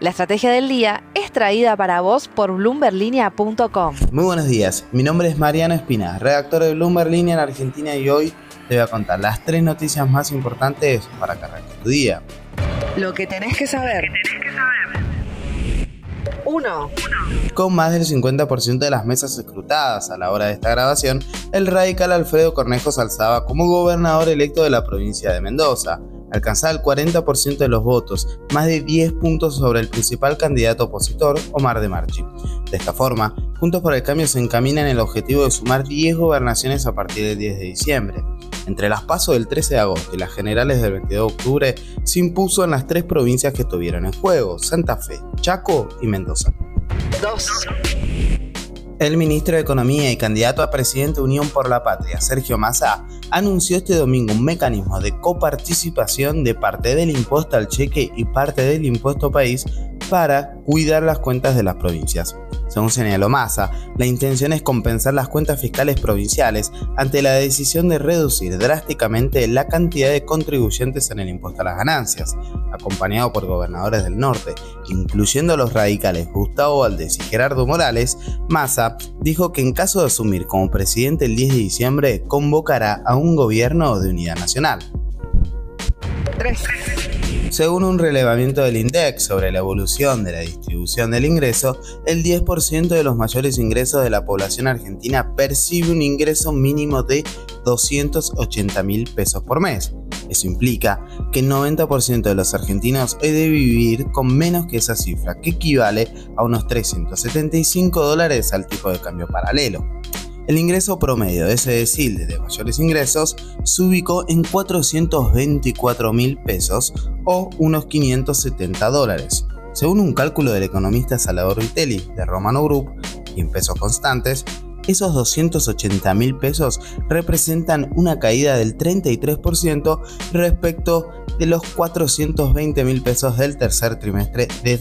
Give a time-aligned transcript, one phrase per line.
[0.00, 3.96] La estrategia del día es traída para vos por bloomberlinia.com.
[4.12, 8.08] Muy buenos días, mi nombre es Mariano Espina, redactor de Bloomberg Línea en Argentina y
[8.08, 8.32] hoy
[8.68, 12.22] te voy a contar las tres noticias más importantes para que arranque tu día.
[12.96, 14.04] Lo que tenés que saber.
[16.44, 16.90] 1.
[17.54, 21.66] Con más del 50% de las mesas escrutadas a la hora de esta grabación, el
[21.66, 25.98] radical Alfredo Cornejo se alzaba como gobernador electo de la provincia de Mendoza
[26.32, 31.38] alcanzaba el 40% de los votos, más de 10 puntos sobre el principal candidato opositor,
[31.52, 32.24] Omar de Marchi.
[32.70, 36.16] De esta forma, Juntos por el Cambio se encamina en el objetivo de sumar 10
[36.16, 38.24] gobernaciones a partir del 10 de diciembre.
[38.66, 42.20] Entre las pasos del 13 de agosto y las generales del 22 de octubre, se
[42.20, 46.52] impuso en las tres provincias que estuvieron en juego, Santa Fe, Chaco y Mendoza.
[47.20, 47.50] 2.
[48.98, 53.06] El ministro de Economía y candidato a presidente de Unión por la Patria, Sergio Massa,
[53.30, 58.62] anunció este domingo un mecanismo de coparticipación de parte del impuesto al cheque y parte
[58.62, 59.64] del impuesto país
[60.08, 62.36] para cuidar las cuentas de las provincias.
[62.68, 67.98] Según señaló Massa, la intención es compensar las cuentas fiscales provinciales ante la decisión de
[67.98, 72.36] reducir drásticamente la cantidad de contribuyentes en el impuesto a las ganancias,
[72.72, 74.54] acompañado por gobernadores del norte,
[74.88, 80.46] incluyendo los radicales Gustavo Valdés y Gerardo Morales, Massa dijo que en caso de asumir
[80.46, 84.80] como presidente el 10 de diciembre convocará a un gobierno de unidad nacional.
[86.38, 87.17] 3.
[87.50, 92.88] Según un relevamiento del INDEX sobre la evolución de la distribución del ingreso, el 10%
[92.88, 97.24] de los mayores ingresos de la población argentina percibe un ingreso mínimo de
[97.64, 99.92] 280 mil pesos por mes.
[100.28, 104.94] Eso implica que el 90% de los argentinos he de vivir con menos que esa
[104.94, 109.84] cifra, que equivale a unos 375 dólares al tipo de cambio paralelo.
[110.48, 116.94] El ingreso promedio de ese decil de mayores ingresos se ubicó en 424 mil pesos
[117.26, 119.44] o unos 570 dólares.
[119.74, 122.90] Según un cálculo del economista Salvador Vitelli de Romano Group,
[123.36, 124.46] y en pesos constantes,
[124.86, 130.00] esos 280 mil pesos representan una caída del 33%
[130.32, 134.78] respecto de los 420 mil pesos del tercer trimestre de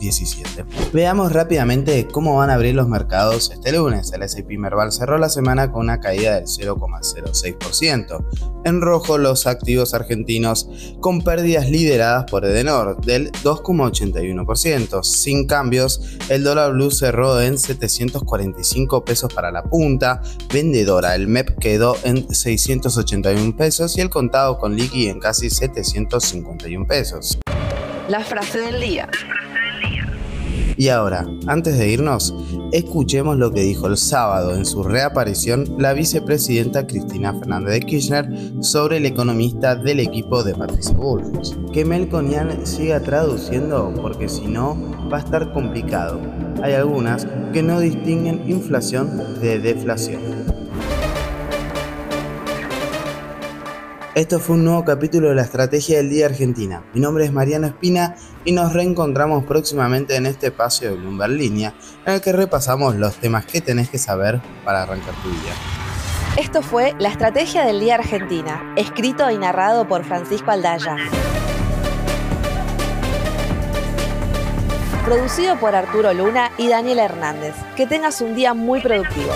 [0.00, 0.64] 2017.
[0.92, 4.12] Veamos rápidamente cómo van a abrir los mercados este lunes.
[4.12, 8.24] El S&P Merval cerró la semana con una caída del 0,06%.
[8.64, 10.68] En rojo los activos argentinos
[11.00, 15.02] con pérdidas lideradas por Edenor del 2,81%.
[15.02, 20.22] Sin cambios, el dólar blue cerró en 745 pesos para la punta
[20.52, 21.14] vendedora.
[21.14, 27.38] El MEP quedó en 681 pesos y el contado con liqui en casi 751 pesos.
[28.08, 29.08] La frase del día.
[30.80, 32.34] Y ahora, antes de irnos,
[32.72, 38.32] escuchemos lo que dijo el sábado en su reaparición la vicepresidenta Cristina Fernández de Kirchner
[38.62, 41.54] sobre el economista del equipo de Patricia Bullrich.
[41.74, 44.74] Que Melconian siga traduciendo porque si no
[45.12, 46.18] va a estar complicado.
[46.62, 50.39] Hay algunas que no distinguen inflación de deflación.
[54.20, 56.84] Esto fue un nuevo capítulo de la Estrategia del Día Argentina.
[56.92, 61.72] Mi nombre es Mariano Espina y nos reencontramos próximamente en este espacio de Bloomberg Línea,
[62.04, 65.54] en el que repasamos los temas que tenés que saber para arrancar tu día.
[66.36, 70.96] Esto fue La Estrategia del Día Argentina, escrito y narrado por Francisco Aldaya.
[75.06, 77.54] Producido por Arturo Luna y Daniel Hernández.
[77.74, 79.32] Que tengas un día muy productivo.